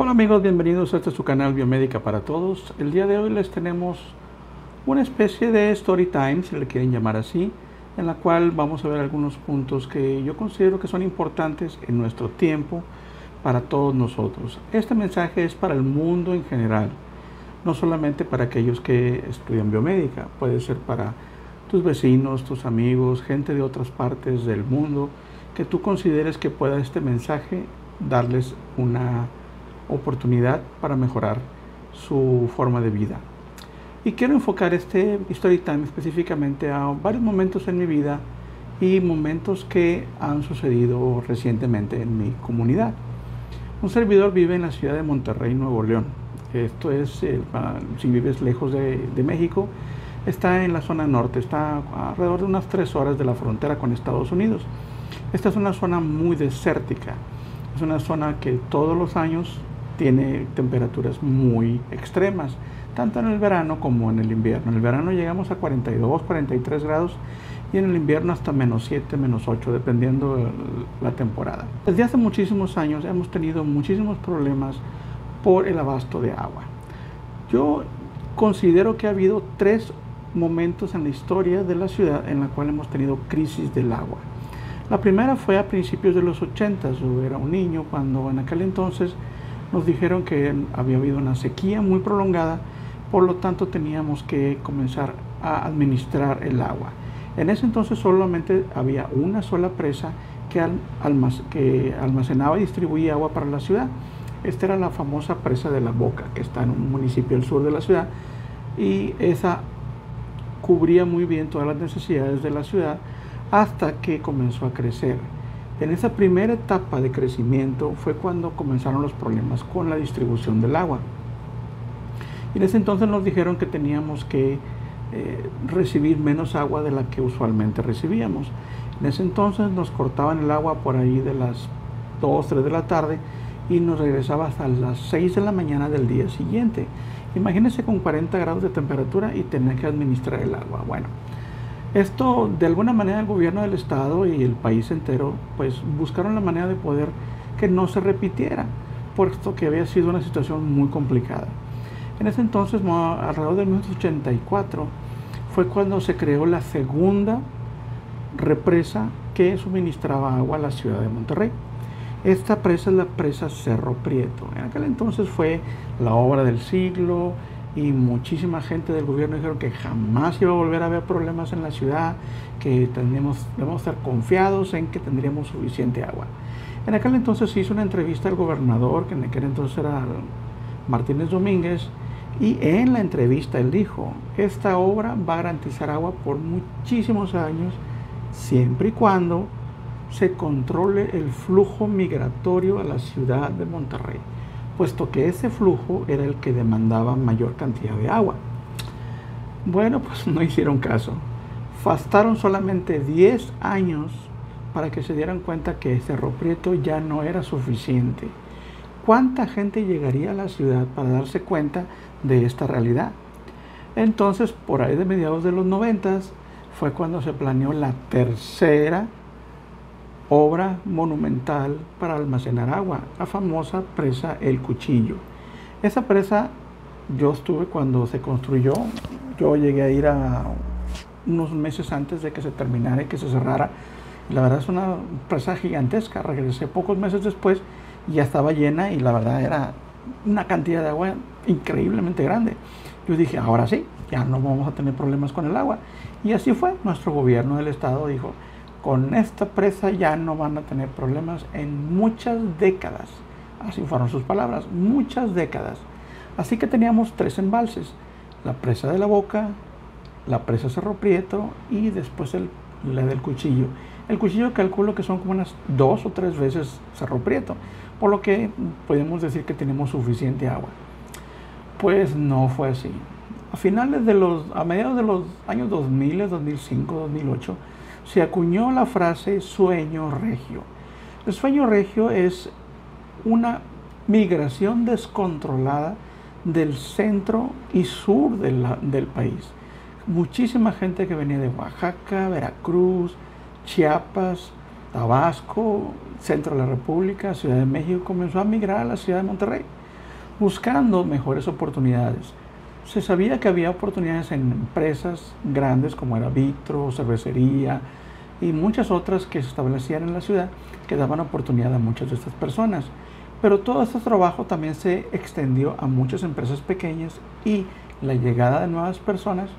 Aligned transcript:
Hola 0.00 0.12
amigos, 0.12 0.42
bienvenidos 0.42 0.94
a 0.94 0.98
este 0.98 1.10
su 1.10 1.24
canal 1.24 1.54
Biomédica 1.54 1.98
para 1.98 2.20
Todos. 2.20 2.72
El 2.78 2.92
día 2.92 3.08
de 3.08 3.18
hoy 3.18 3.30
les 3.30 3.50
tenemos 3.50 3.98
una 4.86 5.02
especie 5.02 5.50
de 5.50 5.72
story 5.72 6.06
time, 6.06 6.44
si 6.44 6.56
le 6.56 6.68
quieren 6.68 6.92
llamar 6.92 7.16
así, 7.16 7.50
en 7.96 8.06
la 8.06 8.14
cual 8.14 8.52
vamos 8.52 8.84
a 8.84 8.88
ver 8.88 9.00
algunos 9.00 9.34
puntos 9.38 9.88
que 9.88 10.22
yo 10.22 10.36
considero 10.36 10.78
que 10.78 10.86
son 10.86 11.02
importantes 11.02 11.80
en 11.88 11.98
nuestro 11.98 12.28
tiempo 12.28 12.84
para 13.42 13.62
todos 13.62 13.92
nosotros. 13.92 14.60
Este 14.72 14.94
mensaje 14.94 15.44
es 15.44 15.56
para 15.56 15.74
el 15.74 15.82
mundo 15.82 16.32
en 16.32 16.44
general, 16.44 16.90
no 17.64 17.74
solamente 17.74 18.24
para 18.24 18.44
aquellos 18.44 18.80
que 18.80 19.24
estudian 19.28 19.72
biomédica, 19.72 20.28
puede 20.38 20.60
ser 20.60 20.76
para 20.76 21.14
tus 21.68 21.82
vecinos, 21.82 22.44
tus 22.44 22.66
amigos, 22.66 23.20
gente 23.20 23.52
de 23.52 23.62
otras 23.62 23.90
partes 23.90 24.44
del 24.44 24.62
mundo, 24.62 25.08
que 25.56 25.64
tú 25.64 25.80
consideres 25.82 26.38
que 26.38 26.50
pueda 26.50 26.78
este 26.78 27.00
mensaje 27.00 27.64
darles 27.98 28.54
una 28.76 29.26
oportunidad 29.88 30.60
para 30.80 30.96
mejorar 30.96 31.38
su 31.92 32.48
forma 32.56 32.80
de 32.80 32.90
vida. 32.90 33.18
Y 34.04 34.12
quiero 34.12 34.34
enfocar 34.34 34.74
este 34.74 35.18
Story 35.30 35.58
Time 35.58 35.84
específicamente 35.84 36.70
a 36.70 36.86
varios 37.02 37.22
momentos 37.22 37.66
en 37.68 37.78
mi 37.78 37.86
vida 37.86 38.20
y 38.80 39.00
momentos 39.00 39.66
que 39.68 40.06
han 40.20 40.42
sucedido 40.42 41.22
recientemente 41.26 42.00
en 42.00 42.16
mi 42.16 42.30
comunidad. 42.42 42.94
Un 43.82 43.90
servidor 43.90 44.32
vive 44.32 44.54
en 44.54 44.62
la 44.62 44.70
ciudad 44.70 44.94
de 44.94 45.02
Monterrey, 45.02 45.54
Nuevo 45.54 45.82
León. 45.82 46.06
Esto 46.54 46.90
es, 46.90 47.10
si 47.10 48.08
vives 48.08 48.40
lejos 48.40 48.72
de, 48.72 48.98
de 49.14 49.22
México, 49.22 49.68
está 50.26 50.64
en 50.64 50.72
la 50.72 50.80
zona 50.80 51.06
norte, 51.06 51.38
está 51.38 51.82
alrededor 52.10 52.40
de 52.40 52.46
unas 52.46 52.66
tres 52.68 52.94
horas 52.96 53.18
de 53.18 53.24
la 53.24 53.34
frontera 53.34 53.78
con 53.78 53.92
Estados 53.92 54.32
Unidos. 54.32 54.62
Esta 55.32 55.48
es 55.48 55.56
una 55.56 55.72
zona 55.72 56.00
muy 56.00 56.36
desértica, 56.36 57.14
es 57.76 57.82
una 57.82 58.00
zona 58.00 58.40
que 58.40 58.52
todos 58.70 58.96
los 58.96 59.16
años 59.16 59.60
tiene 59.98 60.46
temperaturas 60.54 61.22
muy 61.22 61.80
extremas, 61.90 62.56
tanto 62.94 63.20
en 63.20 63.26
el 63.26 63.38
verano 63.38 63.80
como 63.80 64.10
en 64.10 64.20
el 64.20 64.32
invierno. 64.32 64.70
En 64.70 64.76
el 64.76 64.80
verano 64.80 65.12
llegamos 65.12 65.50
a 65.50 65.56
42, 65.56 66.22
43 66.22 66.84
grados 66.84 67.16
y 67.72 67.76
en 67.76 67.84
el 67.84 67.96
invierno 67.96 68.32
hasta 68.32 68.52
menos 68.52 68.86
7, 68.86 69.18
menos 69.18 69.46
8, 69.46 69.72
dependiendo 69.72 70.36
de 70.36 70.46
la 71.02 71.10
temporada. 71.10 71.66
Desde 71.84 72.02
hace 72.02 72.16
muchísimos 72.16 72.78
años 72.78 73.04
hemos 73.04 73.30
tenido 73.30 73.64
muchísimos 73.64 74.16
problemas 74.18 74.76
por 75.44 75.68
el 75.68 75.78
abasto 75.78 76.20
de 76.22 76.32
agua. 76.32 76.62
Yo 77.52 77.82
considero 78.36 78.96
que 78.96 79.06
ha 79.06 79.10
habido 79.10 79.42
tres 79.56 79.92
momentos 80.34 80.94
en 80.94 81.02
la 81.02 81.10
historia 81.10 81.64
de 81.64 81.74
la 81.74 81.88
ciudad 81.88 82.28
en 82.28 82.40
la 82.40 82.46
cual 82.46 82.68
hemos 82.68 82.88
tenido 82.88 83.18
crisis 83.28 83.74
del 83.74 83.92
agua. 83.92 84.18
La 84.90 85.00
primera 85.00 85.36
fue 85.36 85.58
a 85.58 85.68
principios 85.68 86.14
de 86.14 86.22
los 86.22 86.40
80, 86.40 86.92
yo 86.92 87.22
era 87.22 87.36
un 87.36 87.50
niño 87.50 87.84
cuando 87.90 88.30
en 88.30 88.38
aquel 88.38 88.62
entonces 88.62 89.14
nos 89.72 89.86
dijeron 89.86 90.24
que 90.24 90.54
había 90.74 90.96
habido 90.96 91.18
una 91.18 91.34
sequía 91.34 91.82
muy 91.82 92.00
prolongada, 92.00 92.60
por 93.10 93.24
lo 93.24 93.36
tanto 93.36 93.68
teníamos 93.68 94.22
que 94.22 94.58
comenzar 94.62 95.14
a 95.42 95.66
administrar 95.66 96.42
el 96.42 96.60
agua. 96.60 96.90
En 97.36 97.50
ese 97.50 97.66
entonces 97.66 97.98
solamente 97.98 98.64
había 98.74 99.08
una 99.12 99.42
sola 99.42 99.70
presa 99.70 100.12
que, 100.50 101.94
almacenaba 102.00 102.56
y 102.56 102.62
distribuía 102.62 103.12
agua 103.12 103.30
para 103.30 103.46
la 103.46 103.60
ciudad. 103.60 103.88
Esta 104.44 104.66
era 104.66 104.76
la 104.76 104.90
famosa 104.90 105.36
presa 105.36 105.70
de 105.70 105.80
la 105.80 105.90
Boca, 105.90 106.24
que 106.34 106.40
está 106.40 106.62
en 106.62 106.70
un 106.70 106.90
municipio 106.90 107.36
al 107.36 107.44
sur 107.44 107.62
de 107.62 107.70
la 107.70 107.80
ciudad, 107.80 108.08
y 108.76 109.14
esa 109.18 109.60
cubría 110.62 111.04
muy 111.04 111.24
bien 111.24 111.48
todas 111.48 111.66
las 111.66 111.76
necesidades 111.76 112.42
de 112.42 112.50
la 112.50 112.64
ciudad 112.64 112.98
hasta 113.50 114.00
que 114.00 114.20
comenzó 114.20 114.66
a 114.66 114.72
crecer. 114.72 115.16
En 115.80 115.92
esa 115.92 116.10
primera 116.10 116.54
etapa 116.54 117.00
de 117.00 117.12
crecimiento 117.12 117.92
fue 117.96 118.14
cuando 118.14 118.50
comenzaron 118.50 119.00
los 119.00 119.12
problemas 119.12 119.62
con 119.62 119.88
la 119.88 119.96
distribución 119.96 120.60
del 120.60 120.74
agua. 120.74 120.98
Y 122.52 122.58
en 122.58 122.64
ese 122.64 122.76
entonces 122.76 123.08
nos 123.08 123.24
dijeron 123.24 123.56
que 123.56 123.66
teníamos 123.66 124.24
que 124.24 124.58
eh, 125.12 125.50
recibir 125.66 126.18
menos 126.18 126.56
agua 126.56 126.82
de 126.82 126.90
la 126.90 127.04
que 127.04 127.20
usualmente 127.20 127.80
recibíamos. 127.80 128.48
En 129.00 129.06
ese 129.06 129.22
entonces 129.22 129.70
nos 129.70 129.92
cortaban 129.92 130.40
el 130.40 130.50
agua 130.50 130.74
por 130.78 130.96
ahí 130.96 131.20
de 131.20 131.34
las 131.34 131.68
2, 132.20 132.48
3 132.48 132.64
de 132.64 132.70
la 132.70 132.88
tarde 132.88 133.18
y 133.70 133.78
nos 133.78 134.00
regresaba 134.00 134.46
hasta 134.46 134.66
las 134.66 134.98
6 134.98 135.36
de 135.36 135.40
la 135.42 135.52
mañana 135.52 135.88
del 135.88 136.08
día 136.08 136.28
siguiente. 136.28 136.86
Imagínense 137.36 137.84
con 137.84 138.00
40 138.00 138.36
grados 138.38 138.64
de 138.64 138.70
temperatura 138.70 139.36
y 139.36 139.42
tener 139.42 139.76
que 139.76 139.86
administrar 139.86 140.40
el 140.40 140.54
agua. 140.54 140.82
Bueno, 140.86 141.06
esto, 141.94 142.50
de 142.58 142.66
alguna 142.66 142.92
manera, 142.92 143.20
el 143.20 143.26
gobierno 143.26 143.62
del 143.62 143.74
Estado 143.74 144.26
y 144.26 144.42
el 144.42 144.52
país 144.52 144.90
entero, 144.90 145.34
pues 145.56 145.82
buscaron 145.98 146.34
la 146.34 146.40
manera 146.40 146.66
de 146.66 146.74
poder 146.74 147.08
que 147.58 147.68
no 147.68 147.88
se 147.88 148.00
repitiera, 148.00 148.66
puesto 149.16 149.54
que 149.54 149.66
había 149.66 149.86
sido 149.86 150.10
una 150.10 150.20
situación 150.20 150.72
muy 150.72 150.88
complicada. 150.88 151.48
En 152.20 152.26
ese 152.26 152.40
entonces, 152.40 152.82
alrededor 152.84 153.56
de 153.56 153.64
1984, 153.64 154.86
fue 155.54 155.66
cuando 155.66 156.00
se 156.00 156.16
creó 156.16 156.46
la 156.46 156.60
segunda 156.60 157.40
represa 158.36 159.08
que 159.34 159.56
suministraba 159.56 160.36
agua 160.36 160.56
a 160.56 160.60
la 160.60 160.70
ciudad 160.70 161.00
de 161.00 161.08
Monterrey. 161.08 161.50
Esta 162.24 162.56
presa 162.62 162.90
es 162.90 162.96
la 162.96 163.04
presa 163.06 163.48
Cerro 163.48 163.94
Prieto. 163.94 164.48
En 164.56 164.64
aquel 164.64 164.84
entonces 164.84 165.28
fue 165.28 165.60
la 166.00 166.14
obra 166.14 166.44
del 166.44 166.58
siglo, 166.58 167.32
y 167.76 167.92
muchísima 167.92 168.60
gente 168.60 168.92
del 168.92 169.04
gobierno 169.04 169.36
dijeron 169.36 169.58
que 169.58 169.70
jamás 169.70 170.40
iba 170.40 170.50
a 170.50 170.54
volver 170.54 170.82
a 170.82 170.86
haber 170.86 171.02
problemas 171.02 171.52
en 171.52 171.62
la 171.62 171.70
ciudad, 171.70 172.16
que 172.60 172.88
debemos 172.88 173.46
estar 173.76 173.96
confiados 174.02 174.74
en 174.74 174.88
que 174.88 174.98
tendríamos 174.98 175.48
suficiente 175.48 176.02
agua. 176.02 176.26
En 176.86 176.94
aquel 176.94 177.14
entonces 177.14 177.50
se 177.50 177.60
hizo 177.60 177.74
una 177.74 177.82
entrevista 177.82 178.28
al 178.28 178.34
gobernador, 178.34 179.06
que 179.06 179.14
en 179.14 179.24
aquel 179.24 179.44
entonces 179.44 179.78
era 179.78 180.02
Martínez 180.88 181.30
Domínguez, 181.30 181.88
y 182.40 182.58
en 182.60 182.92
la 182.92 183.00
entrevista 183.00 183.58
él 183.58 183.70
dijo, 183.70 184.12
esta 184.36 184.78
obra 184.78 185.14
va 185.14 185.34
a 185.34 185.36
garantizar 185.38 185.90
agua 185.90 186.12
por 186.24 186.38
muchísimos 186.38 187.34
años, 187.34 187.74
siempre 188.32 188.88
y 188.88 188.92
cuando 188.92 189.46
se 190.10 190.32
controle 190.32 191.10
el 191.12 191.30
flujo 191.30 191.86
migratorio 191.86 192.78
a 192.78 192.84
la 192.84 192.98
ciudad 192.98 193.50
de 193.50 193.66
Monterrey 193.66 194.18
puesto 194.78 195.10
que 195.10 195.28
ese 195.28 195.50
flujo 195.50 196.04
era 196.08 196.24
el 196.24 196.36
que 196.36 196.52
demandaba 196.52 197.16
mayor 197.16 197.56
cantidad 197.56 197.94
de 197.96 198.08
agua. 198.08 198.36
Bueno, 199.66 200.00
pues 200.00 200.26
no 200.26 200.40
hicieron 200.40 200.78
caso. 200.78 201.12
Fastaron 201.82 202.36
solamente 202.36 203.00
10 203.00 203.52
años 203.60 204.12
para 204.72 204.90
que 204.90 205.02
se 205.02 205.14
dieran 205.14 205.40
cuenta 205.40 205.78
que 205.80 205.98
Cerro 206.00 206.30
Prieto 206.30 206.74
ya 206.74 207.00
no 207.00 207.24
era 207.24 207.42
suficiente. 207.42 208.28
¿Cuánta 209.04 209.46
gente 209.48 209.84
llegaría 209.84 210.30
a 210.30 210.34
la 210.34 210.48
ciudad 210.48 210.86
para 210.94 211.10
darse 211.10 211.40
cuenta 211.40 211.86
de 212.22 212.46
esta 212.46 212.66
realidad? 212.66 213.10
Entonces, 213.96 214.52
por 214.52 214.82
ahí 214.82 214.94
de 214.94 215.04
mediados 215.04 215.42
de 215.42 215.50
los 215.50 215.66
90 215.66 216.20
fue 216.78 216.92
cuando 216.92 217.20
se 217.20 217.32
planeó 217.32 217.72
la 217.72 217.92
tercera 218.10 219.08
obra 220.30 220.78
monumental 220.84 221.78
para 221.98 222.16
almacenar 222.16 222.70
agua, 222.70 223.00
la 223.18 223.26
famosa 223.26 223.82
presa 223.96 224.36
El 224.40 224.60
Cuchillo. 224.60 225.16
Esa 225.82 226.02
presa 226.02 226.50
yo 227.16 227.32
estuve 227.32 227.66
cuando 227.66 228.06
se 228.06 228.20
construyó, 228.20 228.72
yo 229.38 229.56
llegué 229.56 229.82
a 229.82 229.90
ir 229.90 230.06
a 230.06 230.44
unos 231.26 231.52
meses 231.52 231.92
antes 231.92 232.22
de 232.22 232.32
que 232.32 232.42
se 232.42 232.50
terminara 232.50 233.02
y 233.02 233.06
que 233.06 233.16
se 233.16 233.30
cerrara. 233.30 233.70
La 234.30 234.42
verdad 234.42 234.58
es 234.58 234.68
una 234.68 234.96
presa 235.28 235.56
gigantesca, 235.56 236.22
regresé 236.22 236.66
pocos 236.66 236.98
meses 236.98 237.24
después 237.24 237.62
y 238.06 238.14
ya 238.14 238.24
estaba 238.24 238.52
llena 238.52 238.92
y 238.92 239.00
la 239.00 239.12
verdad 239.12 239.42
era 239.42 239.72
una 240.26 240.46
cantidad 240.46 240.82
de 240.82 240.88
agua 240.88 241.14
increíblemente 241.46 242.22
grande. 242.24 242.56
Yo 243.06 243.16
dije, 243.16 243.38
ahora 243.38 243.66
sí, 243.66 243.86
ya 244.10 244.24
no 244.24 244.40
vamos 244.40 244.68
a 244.68 244.72
tener 244.72 244.92
problemas 244.94 245.32
con 245.32 245.46
el 245.46 245.56
agua. 245.56 245.78
Y 246.24 246.32
así 246.32 246.52
fue, 246.52 246.74
nuestro 246.84 247.12
gobierno 247.12 247.56
del 247.56 247.68
estado 247.68 248.06
dijo, 248.06 248.32
con 248.82 249.14
esta 249.14 249.46
presa 249.46 249.90
ya 249.90 250.16
no 250.16 250.36
van 250.36 250.58
a 250.58 250.62
tener 250.62 250.88
problemas 250.88 251.44
en 251.52 251.96
muchas 251.96 252.38
décadas. 252.58 253.08
Así 253.60 253.82
fueron 253.82 254.08
sus 254.08 254.22
palabras, 254.22 254.66
muchas 254.70 255.34
décadas. 255.34 255.78
Así 256.36 256.56
que 256.56 256.66
teníamos 256.66 257.12
tres 257.14 257.38
embalses, 257.38 257.92
la 258.44 258.52
presa 258.52 258.92
de 258.92 258.98
la 258.98 259.06
boca, 259.06 259.48
la 260.28 260.40
presa 260.40 260.68
Cerro 260.68 260.94
Prieto 260.94 261.50
y 261.70 261.90
después 261.90 262.36
la 262.84 263.02
del 263.04 263.20
cuchillo. 263.20 263.66
El 264.08 264.18
cuchillo 264.18 264.52
calculo 264.52 264.94
que 264.94 265.02
son 265.02 265.18
como 265.18 265.32
unas 265.32 265.54
dos 265.66 266.06
o 266.06 266.10
tres 266.10 266.38
veces 266.38 266.80
Cerro 266.94 267.18
Prieto, 267.18 267.56
por 267.98 268.10
lo 268.10 268.22
que 268.22 268.50
podemos 268.86 269.20
decir 269.20 269.44
que 269.44 269.54
tenemos 269.54 269.90
suficiente 269.90 270.48
agua. 270.48 270.68
Pues 271.78 272.14
no 272.14 272.48
fue 272.48 272.68
así. 272.68 272.90
A 273.52 273.56
finales 273.56 274.06
de 274.06 274.14
los, 274.14 274.44
a 274.54 274.64
mediados 274.64 274.96
de 274.96 275.02
los 275.02 275.22
años 275.46 275.68
2000, 275.70 276.28
2005, 276.28 276.94
2008, 276.94 277.56
se 278.08 278.22
acuñó 278.22 278.72
la 278.72 278.86
frase 278.86 279.40
sueño 279.40 280.10
regio. 280.10 280.62
El 281.26 281.32
sueño 281.32 281.66
regio 281.66 282.10
es 282.10 282.50
una 283.24 283.60
migración 284.06 284.84
descontrolada 284.84 285.94
del 286.44 286.74
centro 286.74 287.50
y 287.72 287.84
sur 287.84 288.38
del 288.38 289.06
país. 289.06 289.50
Muchísima 290.06 290.72
gente 290.72 291.06
que 291.06 291.14
venía 291.14 291.38
de 291.38 291.48
Oaxaca, 291.48 292.30
Veracruz, 292.30 293.14
Chiapas, 293.66 294.52
Tabasco, 294.92 295.92
centro 296.18 296.54
de 296.54 296.62
la 296.62 296.66
República, 296.66 297.34
Ciudad 297.34 297.56
de 297.56 297.66
México, 297.66 298.04
comenzó 298.04 298.40
a 298.40 298.44
migrar 298.44 298.78
a 298.78 298.84
la 298.84 298.96
ciudad 298.96 299.20
de 299.20 299.26
Monterrey. 299.26 299.64
buscando 300.40 301.04
mejores 301.04 301.48
oportunidades. 301.48 302.32
Se 302.84 303.02
sabía 303.02 303.38
que 303.38 303.48
había 303.48 303.70
oportunidades 303.70 304.32
en 304.32 304.52
empresas 304.52 305.34
grandes 305.44 305.94
como 305.94 306.16
era 306.16 306.28
Vitro, 306.30 306.90
cervecería 306.90 307.80
y 308.40 308.52
muchas 308.52 308.90
otras 308.90 309.26
que 309.26 309.42
se 309.42 309.48
establecían 309.48 310.04
en 310.04 310.14
la 310.14 310.20
ciudad 310.20 310.48
que 310.86 310.96
daban 310.96 311.20
oportunidad 311.20 311.74
a 311.74 311.78
muchas 311.78 312.08
de 312.08 312.16
estas 312.16 312.32
personas. 312.34 312.86
Pero 313.42 313.60
todo 313.60 313.82
este 313.82 314.00
trabajo 314.00 314.44
también 314.44 314.74
se 314.74 315.06
extendió 315.12 315.76
a 315.78 315.86
muchas 315.86 316.22
empresas 316.22 316.60
pequeñas 316.60 317.20
y 317.44 317.66
la 318.00 318.14
llegada 318.14 318.60
de 318.60 318.68
nuevas 318.68 318.98
personas 318.98 319.50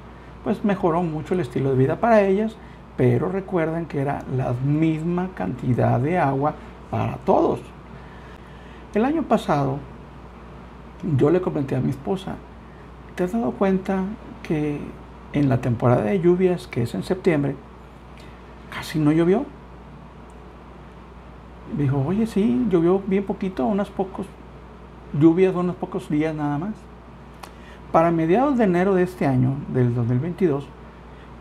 pues 0.43 0.63
mejoró 0.63 1.03
mucho 1.03 1.33
el 1.33 1.41
estilo 1.41 1.69
de 1.69 1.77
vida 1.77 1.97
para 1.97 2.21
ellas, 2.21 2.55
pero 2.97 3.29
recuerden 3.29 3.85
que 3.85 3.99
era 3.99 4.23
la 4.35 4.53
misma 4.65 5.29
cantidad 5.35 5.99
de 5.99 6.17
agua 6.17 6.55
para 6.89 7.17
todos. 7.17 7.59
El 8.93 9.05
año 9.05 9.23
pasado 9.23 9.77
yo 11.17 11.29
le 11.29 11.41
comenté 11.41 11.75
a 11.75 11.79
mi 11.79 11.91
esposa, 11.91 12.35
¿te 13.19 13.25
has 13.25 13.33
dado 13.33 13.51
cuenta 13.51 14.05
que 14.43 14.79
en 15.33 15.49
la 15.49 15.59
temporada 15.59 16.03
de 16.03 16.21
lluvias, 16.21 16.67
que 16.67 16.83
es 16.83 16.95
en 16.95 17.03
septiembre, 17.03 17.53
casi 18.69 18.97
no 18.97 19.11
llovió? 19.11 19.43
Dijo, 21.77 22.01
oye, 22.07 22.27
sí, 22.27 22.65
llovió 22.69 23.03
bien 23.05 23.25
poquito, 23.25 23.65
unos 23.65 23.89
pocos 23.89 24.25
lluvias, 25.11 25.53
unos 25.53 25.75
pocos 25.75 26.07
días 26.07 26.33
nada 26.33 26.57
más. 26.59 26.75
Para 27.91 28.09
mediados 28.09 28.57
de 28.57 28.63
enero 28.63 28.95
de 28.95 29.03
este 29.03 29.27
año, 29.27 29.55
del 29.73 29.93
2022, 29.93 30.65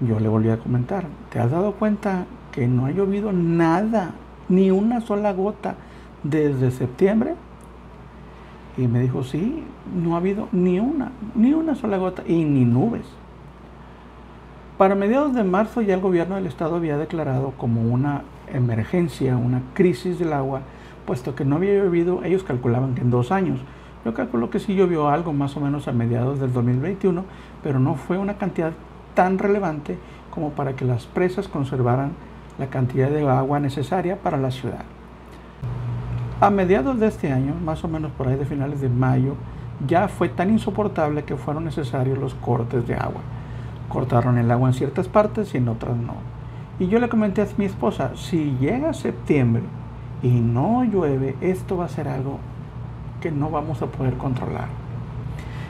yo 0.00 0.18
le 0.18 0.26
volví 0.26 0.50
a 0.50 0.58
comentar, 0.58 1.04
¿te 1.30 1.38
has 1.38 1.52
dado 1.52 1.74
cuenta 1.74 2.26
que 2.50 2.66
no 2.66 2.86
ha 2.86 2.90
llovido 2.90 3.30
nada, 3.32 4.14
ni 4.48 4.72
una 4.72 5.00
sola 5.00 5.32
gota 5.32 5.76
desde 6.24 6.72
septiembre? 6.72 7.36
Y 8.78 8.86
me 8.86 9.00
dijo, 9.00 9.24
sí, 9.24 9.64
no 9.92 10.14
ha 10.14 10.18
habido 10.18 10.48
ni 10.52 10.78
una, 10.78 11.10
ni 11.34 11.52
una 11.52 11.74
sola 11.74 11.98
gota 11.98 12.22
y 12.26 12.44
ni 12.44 12.64
nubes. 12.64 13.04
Para 14.78 14.94
mediados 14.94 15.34
de 15.34 15.42
marzo 15.42 15.82
ya 15.82 15.94
el 15.94 16.00
gobierno 16.00 16.36
del 16.36 16.46
estado 16.46 16.76
había 16.76 16.96
declarado 16.96 17.52
como 17.58 17.82
una 17.82 18.22
emergencia, 18.46 19.36
una 19.36 19.62
crisis 19.74 20.20
del 20.20 20.32
agua, 20.32 20.60
puesto 21.04 21.34
que 21.34 21.44
no 21.44 21.56
había 21.56 21.74
llovido, 21.74 22.22
ellos 22.22 22.44
calculaban 22.44 22.94
que 22.94 23.00
en 23.00 23.10
dos 23.10 23.32
años. 23.32 23.58
Yo 24.04 24.14
calculo 24.14 24.50
que 24.50 24.60
sí 24.60 24.76
llovió 24.76 25.08
algo 25.08 25.32
más 25.32 25.56
o 25.56 25.60
menos 25.60 25.88
a 25.88 25.92
mediados 25.92 26.38
del 26.38 26.52
2021, 26.52 27.24
pero 27.64 27.80
no 27.80 27.96
fue 27.96 28.18
una 28.18 28.38
cantidad 28.38 28.72
tan 29.14 29.38
relevante 29.38 29.98
como 30.30 30.50
para 30.50 30.76
que 30.76 30.84
las 30.84 31.06
presas 31.06 31.48
conservaran 31.48 32.12
la 32.58 32.68
cantidad 32.68 33.10
de 33.10 33.28
agua 33.28 33.58
necesaria 33.58 34.16
para 34.16 34.36
la 34.36 34.52
ciudad. 34.52 34.84
A 36.40 36.50
mediados 36.50 37.00
de 37.00 37.08
este 37.08 37.32
año, 37.32 37.52
más 37.64 37.82
o 37.82 37.88
menos 37.88 38.12
por 38.12 38.28
ahí 38.28 38.36
de 38.36 38.44
finales 38.44 38.80
de 38.80 38.88
mayo, 38.88 39.34
ya 39.88 40.06
fue 40.06 40.28
tan 40.28 40.50
insoportable 40.50 41.24
que 41.24 41.36
fueron 41.36 41.64
necesarios 41.64 42.16
los 42.16 42.34
cortes 42.34 42.86
de 42.86 42.94
agua. 42.94 43.22
Cortaron 43.88 44.38
el 44.38 44.48
agua 44.48 44.68
en 44.68 44.74
ciertas 44.74 45.08
partes 45.08 45.52
y 45.52 45.56
en 45.56 45.68
otras 45.68 45.96
no. 45.96 46.14
Y 46.78 46.86
yo 46.86 47.00
le 47.00 47.08
comenté 47.08 47.42
a 47.42 47.48
mi 47.56 47.64
esposa, 47.64 48.12
si 48.14 48.56
llega 48.60 48.92
septiembre 48.92 49.64
y 50.22 50.28
no 50.28 50.84
llueve, 50.84 51.34
esto 51.40 51.76
va 51.76 51.86
a 51.86 51.88
ser 51.88 52.06
algo 52.06 52.38
que 53.20 53.32
no 53.32 53.50
vamos 53.50 53.82
a 53.82 53.86
poder 53.86 54.14
controlar. 54.14 54.68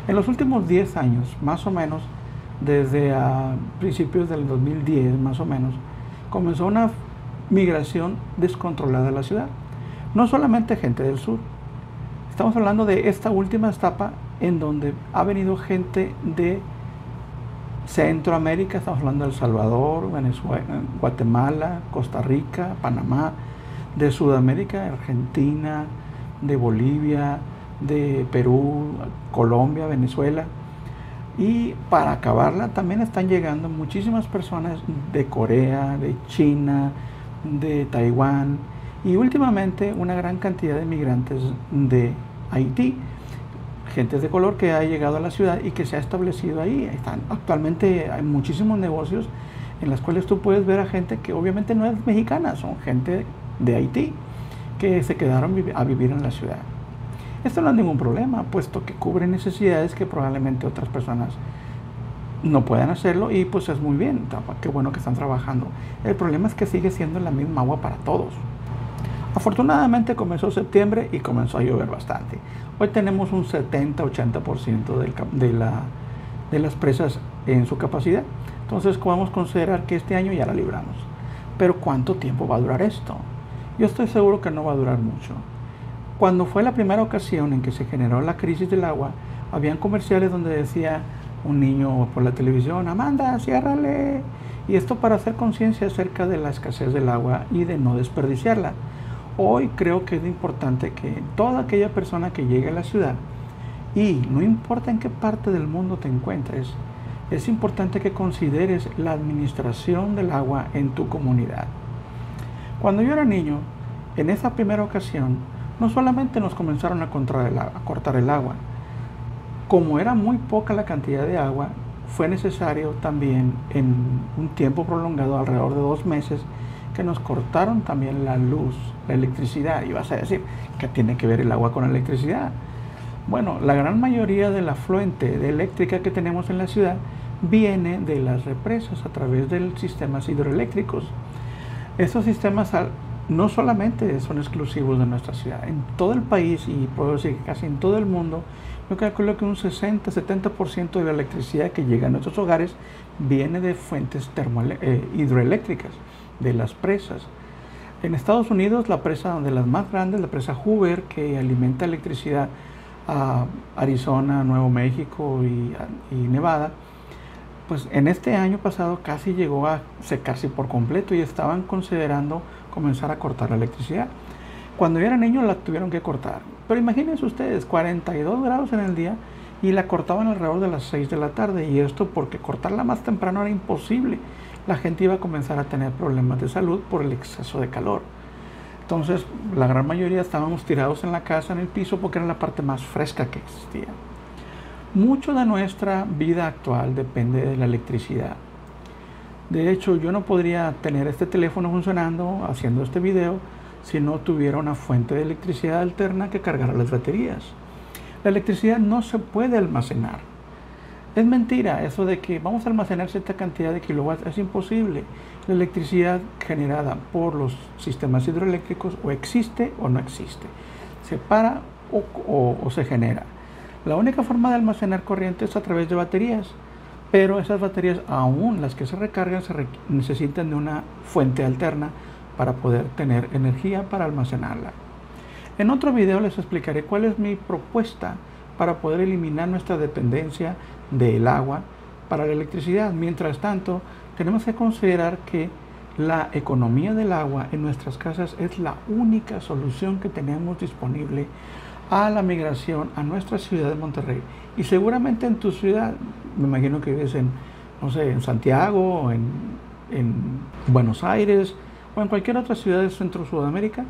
En 0.06 0.17
los 0.17 0.29
últimos 0.29 0.69
10 0.69 0.99
años, 0.99 1.35
más 1.41 1.67
o 1.67 1.71
menos, 1.71 2.03
desde 2.61 3.14
principios 3.81 4.29
del 4.29 4.47
2010, 4.47 5.19
más 5.19 5.41
o 5.41 5.47
menos, 5.47 5.73
comenzó 6.29 6.67
una 6.67 6.91
migración 7.49 8.17
descontrolada 8.37 9.09
a 9.09 9.12
la 9.12 9.23
ciudad 9.23 9.47
no 10.14 10.26
solamente 10.26 10.76
gente 10.76 11.02
del 11.02 11.19
sur. 11.19 11.38
Estamos 12.31 12.56
hablando 12.56 12.87
de 12.87 13.08
esta 13.08 13.31
última 13.31 13.70
etapa 13.70 14.12
en 14.40 14.60
donde 14.60 14.94
ha 15.12 15.25
venido 15.25 15.56
gente 15.56 16.14
de 16.22 16.60
Centroamérica, 17.87 18.78
estamos 18.78 19.00
hablando 19.00 19.25
de 19.25 19.31
El 19.31 19.37
Salvador, 19.37 20.12
Venezuela, 20.12 20.82
Guatemala, 21.00 21.81
Costa 21.90 22.22
Rica, 22.22 22.75
Panamá, 22.82 23.32
de 23.96 24.10
Sudamérica, 24.10 24.87
Argentina, 24.87 25.84
de 26.43 26.56
Bolivia, 26.56 27.38
de 27.81 28.26
Perú, 28.31 28.88
Colombia, 29.32 29.87
Venezuela. 29.87 30.44
Y 31.38 31.75
para 31.88 32.12
acabarla 32.12 32.69
también 32.69 33.00
están 33.00 33.28
llegando 33.28 33.69
muchísimas 33.69 34.26
personas 34.26 34.81
de 35.12 35.26
Corea, 35.26 35.96
de 35.96 36.14
China, 36.26 36.93
de 37.44 37.87
Taiwán, 37.87 38.58
y 39.05 39.17
últimamente 39.17 39.93
una 39.93 40.15
gran 40.15 40.39
cantidad 40.39 40.77
de 40.77 40.85
migrantes 40.85 41.41
de 41.71 42.12
Haití, 42.50 42.97
gente 43.95 44.19
de 44.19 44.29
color 44.29 44.56
que 44.56 44.73
ha 44.73 44.83
llegado 44.83 45.17
a 45.17 45.21
la 45.21 45.31
ciudad 45.31 45.61
y 45.62 45.71
que 45.71 45.87
se 45.87 45.97
ha 45.97 45.99
establecido 45.99 46.61
ahí. 46.61 46.85
Están, 46.93 47.21
actualmente 47.31 48.11
hay 48.11 48.23
muchísimos 48.23 48.79
negocios 48.79 49.29
en 49.81 49.91
los 49.91 50.00
cuales 50.00 50.27
tú 50.27 50.41
puedes 50.41 50.67
ver 50.67 50.81
a 50.81 50.87
gente 50.87 51.19
que 51.19 51.33
obviamente 51.33 51.75
no 51.75 51.87
es 51.87 51.95
mexicana, 52.06 52.56
son 52.56 52.79
gente 52.81 53.25
de 53.59 53.77
Haití 53.77 54.12
que 54.79 55.03
se 55.03 55.17
quedaron 55.17 55.65
a 55.75 55.85
vivir 55.85 56.11
en 56.11 56.23
la 56.23 56.31
ciudad. 56.31 56.59
Esto 57.45 57.61
no 57.62 57.71
es 57.71 57.77
ningún 57.77 57.99
problema, 57.99 58.43
puesto 58.45 58.85
que 58.85 58.95
cubre 58.95 59.27
necesidades 59.27 59.95
que 59.95 60.06
probablemente 60.06 60.67
otras 60.67 60.89
personas 60.89 61.35
no 62.43 62.65
puedan 62.65 62.91
hacerlo 62.91 63.31
y 63.31 63.45
pues 63.45 63.69
es 63.69 63.81
muy 63.81 63.97
bien, 63.97 64.27
qué 64.61 64.69
bueno 64.69 64.93
que 64.93 64.99
están 64.99 65.15
trabajando. 65.15 65.67
El 66.05 66.15
problema 66.15 66.49
es 66.49 66.55
que 66.55 66.67
sigue 66.67 66.91
siendo 66.91 67.21
la 67.21 67.31
misma 67.31 67.62
agua 67.62 67.81
para 67.81 67.97
todos. 67.97 68.33
Afortunadamente 69.38 70.17
comenzó 70.17 70.50
septiembre 70.50 71.11
y 71.12 71.20
comenzó 71.20 71.58
a 71.58 71.62
llover 71.62 71.87
bastante. 71.87 72.40
Hoy 72.81 72.88
tenemos 72.88 73.31
un 73.31 73.44
70-80% 73.44 75.31
de, 75.31 75.52
la, 75.52 75.82
de 76.50 76.58
las 76.58 76.75
presas 76.75 77.20
en 77.46 77.64
su 77.64 77.79
capacidad. 77.79 78.25
Entonces 78.62 78.99
podemos 78.99 79.31
considerar 79.31 79.85
que 79.85 79.94
este 79.94 80.17
año 80.17 80.32
ya 80.32 80.44
la 80.44 80.55
libramos. 80.55 80.96
Pero 81.56 81.76
¿cuánto 81.76 82.17
tiempo 82.17 82.49
va 82.49 82.56
a 82.56 82.61
durar 82.61 82.82
esto? 82.82 83.14
Yo 83.79 83.87
estoy 83.87 84.08
seguro 84.08 84.40
que 84.40 84.50
no 84.50 84.64
va 84.64 84.73
a 84.73 84.76
durar 84.76 84.99
mucho. 84.99 85.35
Cuando 86.19 86.44
fue 86.44 86.64
la 86.64 86.73
primera 86.73 87.00
ocasión 87.00 87.52
en 87.52 87.62
que 87.62 87.70
se 87.70 87.85
generó 87.85 88.20
la 88.20 88.37
crisis 88.37 88.69
del 88.69 88.82
agua, 88.82 89.12
habían 89.52 89.76
comerciales 89.76 90.32
donde 90.32 90.50
decía 90.50 91.02
un 91.44 91.61
niño 91.61 92.08
por 92.12 92.25
la 92.25 92.32
televisión, 92.32 92.88
Amanda, 92.88 93.38
ciérrale. 93.38 94.20
Y 94.67 94.75
esto 94.75 94.96
para 94.96 95.14
hacer 95.14 95.35
conciencia 95.35 95.87
acerca 95.87 96.26
de 96.26 96.38
la 96.38 96.50
escasez 96.50 96.93
del 96.93 97.08
agua 97.08 97.44
y 97.52 97.62
de 97.62 97.79
no 97.79 97.94
desperdiciarla. 97.94 98.73
Hoy 99.40 99.69
creo 99.76 100.05
que 100.05 100.17
es 100.17 100.25
importante 100.25 100.93
que 100.93 101.23
toda 101.37 101.61
aquella 101.61 101.90
persona 101.90 102.32
que 102.32 102.49
llegue 102.49 102.70
a 102.70 102.73
la 102.73 102.82
ciudad, 102.82 103.14
y 103.95 104.21
no 104.28 104.42
importa 104.42 104.90
en 104.90 104.99
qué 104.99 105.11
parte 105.11 105.52
del 105.52 105.68
mundo 105.68 105.97
te 105.97 106.09
encuentres, 106.09 106.75
es 107.30 107.47
importante 107.47 108.00
que 108.00 108.11
consideres 108.11 108.88
la 108.99 109.12
administración 109.12 110.16
del 110.16 110.33
agua 110.33 110.66
en 110.75 110.90
tu 110.90 111.09
comunidad. 111.09 111.68
Cuando 112.83 113.00
yo 113.02 113.12
era 113.12 113.25
niño, 113.25 113.59
en 114.16 114.28
esa 114.28 114.54
primera 114.54 114.83
ocasión, 114.83 115.37
no 115.78 115.88
solamente 115.88 116.40
nos 116.40 116.57
comenzaron 116.57 117.00
a 117.00 117.04
a 117.04 117.85
cortar 117.85 118.16
el 118.16 118.30
agua, 118.30 118.54
como 119.68 120.00
era 120.00 120.14
muy 120.14 120.38
poca 120.38 120.75
la 120.75 120.85
cantidad 120.85 121.25
de 121.25 121.38
agua, 121.38 121.68
fue 122.09 122.26
necesario 122.26 122.90
también 123.00 123.52
en 123.71 123.95
un 124.37 124.49
tiempo 124.57 124.83
prolongado, 124.83 125.38
alrededor 125.38 125.75
de 125.75 125.80
dos 125.80 126.04
meses, 126.04 126.40
que 126.99 127.05
nos 127.05 127.21
cortaron 127.21 127.83
también 127.83 128.25
la 128.25 128.37
luz, 128.37 128.75
la 129.07 129.14
electricidad. 129.14 129.85
Y 129.85 129.93
vas 129.93 130.11
a 130.11 130.17
decir, 130.17 130.43
¿qué 130.81 130.88
tiene 130.88 131.17
que 131.17 131.28
ver 131.28 131.40
el 131.40 131.52
agua 131.52 131.71
con 131.71 131.85
la 131.85 131.90
electricidad? 131.90 132.50
Bueno, 133.28 133.61
la 133.61 133.75
gran 133.75 134.00
mayoría 134.00 134.50
de 134.50 134.62
la 134.62 134.75
fluente 134.75 135.38
de 135.38 135.49
eléctrica 135.49 136.00
que 136.00 136.11
tenemos 136.11 136.50
en 136.50 136.59
la 136.59 136.67
ciudad 136.67 136.97
viene 137.40 138.00
de 138.00 138.19
las 138.19 138.45
represas 138.45 139.07
a 139.07 139.11
través 139.11 139.49
de 139.49 139.71
sistemas 139.76 140.28
hidroeléctricos. 140.28 141.05
Estos 141.99 142.25
sistemas 142.25 142.73
no 143.28 143.49
solamente 143.49 144.19
son 144.19 144.38
exclusivos 144.38 144.99
de 144.99 145.07
nuestra 145.07 145.35
ciudad, 145.35 145.69
en 145.69 145.85
todo 145.97 146.14
el 146.14 146.23
país 146.23 146.67
y 146.67 146.88
puedo 146.97 147.12
decir 147.12 147.37
que 147.37 147.45
casi 147.45 147.67
en 147.67 147.76
todo 147.76 147.97
el 147.97 148.07
mundo, 148.07 148.43
yo 148.90 148.97
calculo 148.97 149.37
que 149.37 149.45
un 149.45 149.55
60-70% 149.55 150.90
de 150.90 151.05
la 151.05 151.12
electricidad 151.12 151.71
que 151.71 151.85
llega 151.85 152.09
a 152.09 152.11
nuestros 152.11 152.37
hogares 152.38 152.75
viene 153.21 153.61
de 153.61 153.75
fuentes 153.75 154.28
eh, 154.37 155.09
hidroeléctricas 155.14 155.93
de 156.40 156.52
las 156.52 156.75
presas. 156.75 157.26
En 158.02 158.14
Estados 158.14 158.50
Unidos, 158.50 158.88
la 158.88 159.02
presa 159.02 159.40
de 159.40 159.50
las 159.50 159.66
más 159.66 159.90
grandes, 159.90 160.21
la 160.21 160.28
presa 160.28 160.54
Hoover, 160.54 161.02
que 161.04 161.37
alimenta 161.37 161.85
electricidad 161.85 162.49
a 163.09 163.47
Arizona, 163.76 164.45
Nuevo 164.45 164.71
México 164.71 165.40
y, 165.42 165.75
Nevada, 166.14 166.71
pues 167.66 167.88
en 167.90 168.07
este 168.07 168.37
año 168.37 168.59
pasado 168.59 169.00
casi 169.02 169.35
llegó 169.35 169.66
a 169.66 169.80
secarse 170.00 170.49
por 170.49 170.68
completo 170.68 171.14
y 171.14 171.21
estaban 171.21 171.62
considerando 171.62 172.42
comenzar 172.73 173.11
a 173.11 173.18
cortar 173.18 173.50
la 173.50 173.57
electricidad. 173.57 174.07
Cuando 174.76 175.00
yo 175.00 175.07
era 175.07 175.16
niño 175.16 175.42
la 175.42 175.57
tuvieron 175.57 175.90
que 175.90 176.00
cortar. 176.00 176.40
Pero 176.68 176.78
imagínense 176.78 177.26
ustedes, 177.26 177.66
42 177.66 178.45
grados 178.45 178.73
en 178.73 178.80
el 178.80 178.95
día 178.95 179.16
y 179.61 179.73
la 179.73 179.88
cortaban 179.88 180.28
alrededor 180.28 180.61
de 180.61 180.68
las 180.68 180.85
6 180.85 181.11
de 181.11 181.16
la 181.16 181.30
tarde. 181.30 181.68
Y 181.68 181.80
esto 181.80 182.07
porque 182.07 182.38
cortarla 182.38 182.85
más 182.85 183.00
temprano 183.00 183.40
era 183.40 183.50
imposible 183.50 184.18
la 184.68 184.76
gente 184.76 185.04
iba 185.04 185.14
a 185.14 185.18
comenzar 185.18 185.58
a 185.58 185.64
tener 185.64 185.92
problemas 185.92 186.40
de 186.40 186.48
salud 186.48 186.80
por 186.90 187.02
el 187.02 187.12
exceso 187.12 187.58
de 187.58 187.70
calor. 187.70 188.02
Entonces, 188.82 189.25
la 189.56 189.66
gran 189.66 189.87
mayoría 189.87 190.20
estábamos 190.20 190.64
tirados 190.64 191.04
en 191.04 191.12
la 191.12 191.25
casa, 191.25 191.54
en 191.54 191.58
el 191.58 191.68
piso, 191.68 191.96
porque 191.96 192.18
era 192.18 192.26
la 192.26 192.38
parte 192.38 192.60
más 192.60 192.82
fresca 192.82 193.26
que 193.26 193.38
existía. 193.38 193.88
Mucho 194.94 195.32
de 195.32 195.46
nuestra 195.46 196.04
vida 196.04 196.46
actual 196.46 196.94
depende 196.94 197.44
de 197.46 197.56
la 197.56 197.64
electricidad. 197.64 198.37
De 199.48 199.70
hecho, 199.70 199.96
yo 199.96 200.12
no 200.12 200.22
podría 200.22 200.75
tener 200.82 201.06
este 201.06 201.25
teléfono 201.25 201.70
funcionando 201.70 202.46
haciendo 202.46 202.82
este 202.82 203.00
video 203.00 203.38
si 203.82 204.00
no 204.00 204.18
tuviera 204.18 204.58
una 204.58 204.75
fuente 204.75 205.14
de 205.14 205.22
electricidad 205.22 205.80
alterna 205.80 206.28
que 206.28 206.42
cargara 206.42 206.75
las 206.75 206.90
baterías. 206.90 207.42
La 208.22 208.30
electricidad 208.30 208.78
no 208.78 209.00
se 209.00 209.18
puede 209.18 209.56
almacenar. 209.56 210.38
Es 211.18 211.26
mentira 211.26 211.82
eso 211.82 212.04
de 212.06 212.20
que 212.20 212.38
vamos 212.38 212.64
a 212.64 212.68
almacenar 212.68 213.10
cierta 213.10 213.34
cantidad 213.34 213.72
de 213.72 213.80
kilowatts. 213.80 214.25
Es 214.25 214.38
imposible. 214.38 215.02
La 215.48 215.54
electricidad 215.54 216.20
generada 216.46 216.96
por 217.12 217.34
los 217.34 217.58
sistemas 217.76 218.28
hidroeléctricos 218.28 218.96
o 219.02 219.10
existe 219.10 219.72
o 219.80 219.88
no 219.88 219.98
existe. 219.98 220.46
Se 221.02 221.18
para 221.18 221.62
o, 221.90 222.70
se 222.70 222.84
genera. 222.84 223.25
La 223.84 223.96
única 223.96 224.22
forma 224.22 224.50
de 224.50 224.54
almacenar 224.54 225.02
corriente 225.02 225.46
es 225.46 225.56
a 225.56 225.60
través 225.60 225.88
de 225.88 225.96
baterías. 225.96 226.52
Pero 227.10 227.40
esas 227.40 227.58
baterías, 227.58 227.98
aún 228.06 228.60
las 228.60 228.76
que 228.76 228.87
se 228.87 228.94
recargan, 228.94 229.42
se 229.42 229.66
necesitan 229.88 230.50
de 230.50 230.54
una 230.54 230.84
fuente 231.02 231.44
alterna 231.44 231.90
para 232.37 232.52
poder 232.52 232.84
tener 232.96 233.28
energía 233.32 233.88
para 233.88 234.04
almacenarla. 234.04 234.70
En 235.58 235.70
otro 235.70 235.92
video 235.92 236.20
les 236.20 236.38
explicaré 236.38 236.84
cuál 236.84 237.06
es 237.06 237.18
mi 237.18 237.34
propuesta 237.34 238.14
para 238.56 238.76
poder 238.76 239.00
eliminar 239.00 239.48
nuestra 239.48 239.76
dependencia 239.76 240.54
del 240.90 241.26
agua 241.26 241.62
para 242.09 242.26
la 242.26 242.33
electricidad. 242.33 242.92
Mientras 242.92 243.38
tanto, 243.38 243.80
tenemos 244.16 244.45
que 244.45 244.54
considerar 244.54 245.18
que 245.18 245.50
la 245.99 246.28
economía 246.33 246.95
del 246.95 247.12
agua 247.12 247.49
en 247.52 247.62
nuestras 247.62 247.99
casas 247.99 248.37
es 248.38 248.59
la 248.59 248.76
única 248.88 249.40
solución 249.40 249.99
que 249.99 250.09
tenemos 250.09 250.59
disponible 250.61 251.26
a 251.90 252.09
la 252.11 252.23
migración 252.23 252.90
a 252.97 253.02
nuestra 253.02 253.38
ciudad 253.38 253.68
de 253.68 253.75
Monterrey. 253.75 254.23
Y 254.57 254.64
seguramente 254.64 255.26
en 255.26 255.37
tu 255.37 255.50
ciudad, 255.50 255.95
me 256.37 256.45
imagino 256.45 256.80
que 256.80 256.92
vives 256.92 257.14
en, 257.14 257.30
no 257.83 257.90
sé, 257.90 258.11
en 258.11 258.21
Santiago, 258.21 259.11
en, 259.11 259.23
en 259.90 260.14
Buenos 260.66 261.02
Aires, 261.02 261.54
o 261.97 262.02
en 262.02 262.09
cualquier 262.09 262.37
otra 262.37 262.54
ciudad 262.54 262.83
de 262.83 262.90
Centro 262.90 263.25
Sudamérica, 263.25 263.85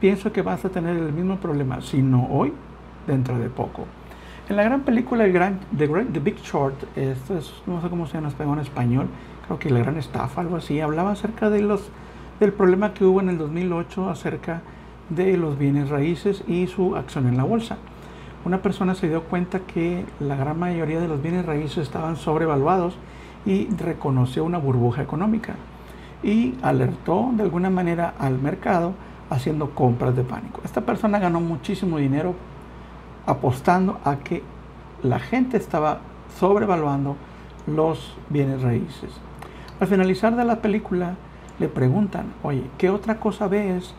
pienso 0.00 0.32
que 0.32 0.42
vas 0.42 0.64
a 0.64 0.68
tener 0.68 0.96
el 0.96 1.12
mismo 1.12 1.36
problema, 1.36 1.80
si 1.80 2.02
no 2.02 2.26
hoy, 2.30 2.52
dentro 3.06 3.38
de 3.38 3.48
poco. 3.48 3.86
En 4.46 4.56
la 4.56 4.62
gran 4.62 4.82
película 4.82 5.24
el 5.24 5.32
gran, 5.32 5.60
The, 5.74 5.86
Big 6.20 6.36
Short, 6.42 6.74
esto 6.98 7.38
es, 7.38 7.50
no 7.66 7.80
sé 7.80 7.88
cómo 7.88 8.06
se 8.06 8.20
llama 8.20 8.30
en 8.38 8.58
español, 8.58 9.06
creo 9.46 9.58
que 9.58 9.70
La 9.70 9.78
Gran 9.78 9.96
Estafa, 9.96 10.42
algo 10.42 10.56
así, 10.56 10.82
hablaba 10.82 11.12
acerca 11.12 11.48
de 11.48 11.62
los, 11.62 11.88
del 12.40 12.52
problema 12.52 12.92
que 12.92 13.06
hubo 13.06 13.22
en 13.22 13.30
el 13.30 13.38
2008 13.38 14.10
acerca 14.10 14.60
de 15.08 15.38
los 15.38 15.56
bienes 15.56 15.88
raíces 15.88 16.44
y 16.46 16.66
su 16.66 16.94
acción 16.94 17.26
en 17.26 17.38
la 17.38 17.44
bolsa. 17.44 17.78
Una 18.44 18.60
persona 18.60 18.94
se 18.94 19.08
dio 19.08 19.22
cuenta 19.22 19.60
que 19.60 20.04
la 20.20 20.36
gran 20.36 20.58
mayoría 20.58 21.00
de 21.00 21.08
los 21.08 21.22
bienes 21.22 21.46
raíces 21.46 21.78
estaban 21.78 22.16
sobrevaluados 22.16 22.98
y 23.46 23.68
reconoció 23.76 24.44
una 24.44 24.58
burbuja 24.58 25.00
económica 25.00 25.54
y 26.22 26.54
alertó 26.60 27.30
de 27.32 27.44
alguna 27.44 27.70
manera 27.70 28.12
al 28.18 28.38
mercado 28.38 28.92
haciendo 29.30 29.70
compras 29.70 30.14
de 30.14 30.22
pánico. 30.22 30.60
Esta 30.66 30.82
persona 30.82 31.18
ganó 31.18 31.40
muchísimo 31.40 31.96
dinero 31.96 32.34
apostando 33.26 33.98
a 34.04 34.16
que 34.16 34.42
la 35.02 35.18
gente 35.18 35.56
estaba 35.56 36.00
sobrevaluando 36.38 37.16
los 37.66 38.16
bienes 38.28 38.62
raíces. 38.62 39.10
Al 39.80 39.88
finalizar 39.88 40.36
de 40.36 40.44
la 40.44 40.60
película 40.60 41.16
le 41.58 41.68
preguntan, 41.68 42.32
oye, 42.42 42.64
¿qué 42.78 42.90
otra 42.90 43.18
cosa 43.20 43.48
ves 43.48 43.94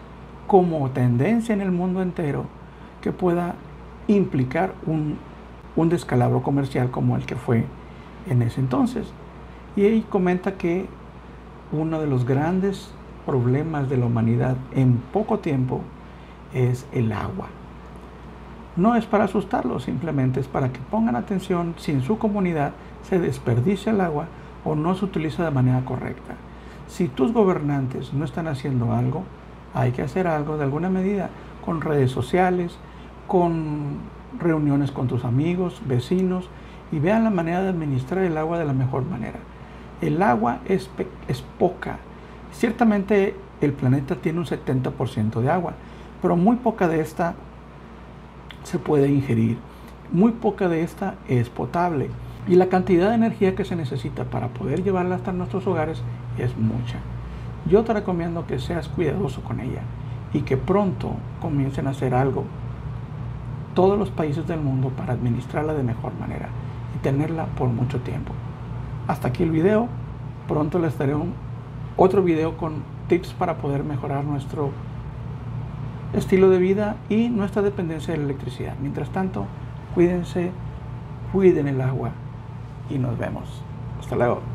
como 0.48 0.90
tendencia 0.92 1.54
en 1.54 1.62
el 1.62 1.72
mundo 1.72 2.02
entero 2.02 2.46
que 3.02 3.12
pueda 3.12 3.56
implicar 4.08 4.74
un, 4.86 5.18
un 5.76 5.90
descalabro 5.90 6.44
comercial 6.44 6.92
como 6.92 7.16
el 7.16 7.26
que 7.26 7.36
fue 7.36 7.66
en 8.28 8.42
ese 8.42 8.60
entonces? 8.60 9.08
Y 9.76 9.86
él 9.86 10.06
comenta 10.10 10.54
que 10.54 10.86
uno 11.72 12.00
de 12.00 12.08
los 12.08 12.26
grandes 12.26 12.92
problemas 13.26 13.90
de 13.90 13.98
la 13.98 14.06
humanidad 14.06 14.56
en 14.74 14.98
poco 15.12 15.40
tiempo 15.40 15.82
es 16.54 16.86
el 16.94 17.12
agua. 17.12 17.48
No 18.76 18.96
es 18.96 19.06
para 19.06 19.26
asustarlos, 19.26 19.84
simplemente 19.84 20.40
es 20.40 20.48
para 20.48 20.72
que 20.72 20.80
pongan 20.92 21.16
atención 21.16 21.76
si 21.78 21.92
en 21.92 22.02
su 22.02 22.18
comunidad 22.18 22.74
se 23.04 23.20
desperdicia 23.20 23.92
el 23.92 24.02
agua 24.02 24.28
o 24.64 24.76
no 24.76 24.96
se 24.96 25.06
utiliza 25.06 25.46
de 25.46 25.52
manera 25.52 25.84
correcta. 25.86 26.36
Si 26.88 27.08
tus 27.08 27.32
gobernantes 27.34 28.14
no 28.14 28.26
están 28.26 28.48
haciendo 28.48 28.94
algo, 28.94 29.24
hay 29.74 29.92
que 29.92 30.02
hacer 30.02 30.28
algo 30.28 30.58
de 30.58 30.64
alguna 30.64 30.90
medida 30.90 31.30
con 31.64 31.82
redes 31.82 32.12
sociales, 32.12 32.78
con 33.28 33.98
reuniones 34.40 34.92
con 34.92 35.08
tus 35.08 35.24
amigos, 35.24 35.82
vecinos 35.86 36.50
y 36.92 37.00
vean 37.00 37.24
la 37.24 37.30
manera 37.30 37.62
de 37.62 37.70
administrar 37.70 38.24
el 38.24 38.38
agua 38.38 38.60
de 38.60 38.66
la 38.66 38.74
mejor 38.74 39.06
manera. 39.06 39.40
El 40.02 40.22
agua 40.22 40.60
es, 40.66 40.90
es 41.28 41.42
poca, 41.58 41.98
Ciertamente 42.58 43.36
el 43.60 43.74
planeta 43.74 44.16
tiene 44.16 44.40
un 44.40 44.46
70% 44.46 45.42
de 45.42 45.50
agua, 45.52 45.74
pero 46.22 46.38
muy 46.38 46.56
poca 46.56 46.88
de 46.88 47.02
esta 47.02 47.36
se 48.66 48.80
puede 48.80 49.08
ingerir. 49.08 49.58
Muy 50.12 50.32
poca 50.34 50.68
de 50.68 50.84
esta 50.84 51.16
es 51.28 51.50
potable. 51.50 52.10
Y 52.48 52.56
la 52.56 52.68
cantidad 52.68 53.10
de 53.10 53.16
energía 53.16 53.56
que 53.56 53.66
se 53.66 53.76
necesita 53.76 54.26
para 54.26 54.50
poder 54.50 54.84
llevarla 54.84 55.16
hasta 55.16 55.32
nuestros 55.32 55.66
hogares 55.66 56.02
es 56.38 56.56
mucha. 56.58 57.00
Yo 57.68 57.84
te 57.84 57.94
recomiendo 57.94 58.46
que 58.46 58.60
seas 58.60 58.88
cuidadoso 58.88 59.42
con 59.42 59.60
ella 59.60 59.82
y 60.34 60.42
que 60.42 60.58
pronto 60.58 61.14
comiencen 61.42 61.88
a 61.88 61.92
hacer 61.92 62.14
algo 62.14 62.44
todos 63.74 63.98
los 63.98 64.10
países 64.10 64.48
del 64.48 64.62
mundo 64.62 64.90
para 64.90 65.14
administrarla 65.14 65.74
de 65.74 65.84
mejor 65.84 66.14
manera 66.20 66.50
y 66.96 67.00
tenerla 67.00 67.46
por 67.58 67.70
mucho 67.70 68.00
tiempo. 68.02 68.34
Hasta 69.08 69.30
aquí 69.30 69.44
el 69.44 69.52
video. 69.52 69.88
Pronto 70.48 70.78
les 70.78 70.98
daré 70.98 71.16
un 71.16 71.34
otro 71.98 72.22
video 72.22 72.58
con 72.58 72.84
tips 73.08 73.34
para 73.34 73.58
poder 73.58 73.84
mejorar 73.84 74.24
nuestro 74.24 74.72
estilo 76.18 76.50
de 76.50 76.58
vida 76.60 76.96
y 77.10 77.30
nuestra 77.30 77.62
dependencia 77.62 78.14
de 78.14 78.20
la 78.20 78.26
electricidad. 78.26 78.76
Mientras 78.82 79.10
tanto, 79.10 79.46
cuídense, 79.94 80.52
cuiden 81.32 81.68
el 81.68 81.82
agua 81.82 82.12
y 82.90 82.98
nos 82.98 83.18
vemos. 83.18 83.64
Hasta 84.00 84.16
luego. 84.16 84.55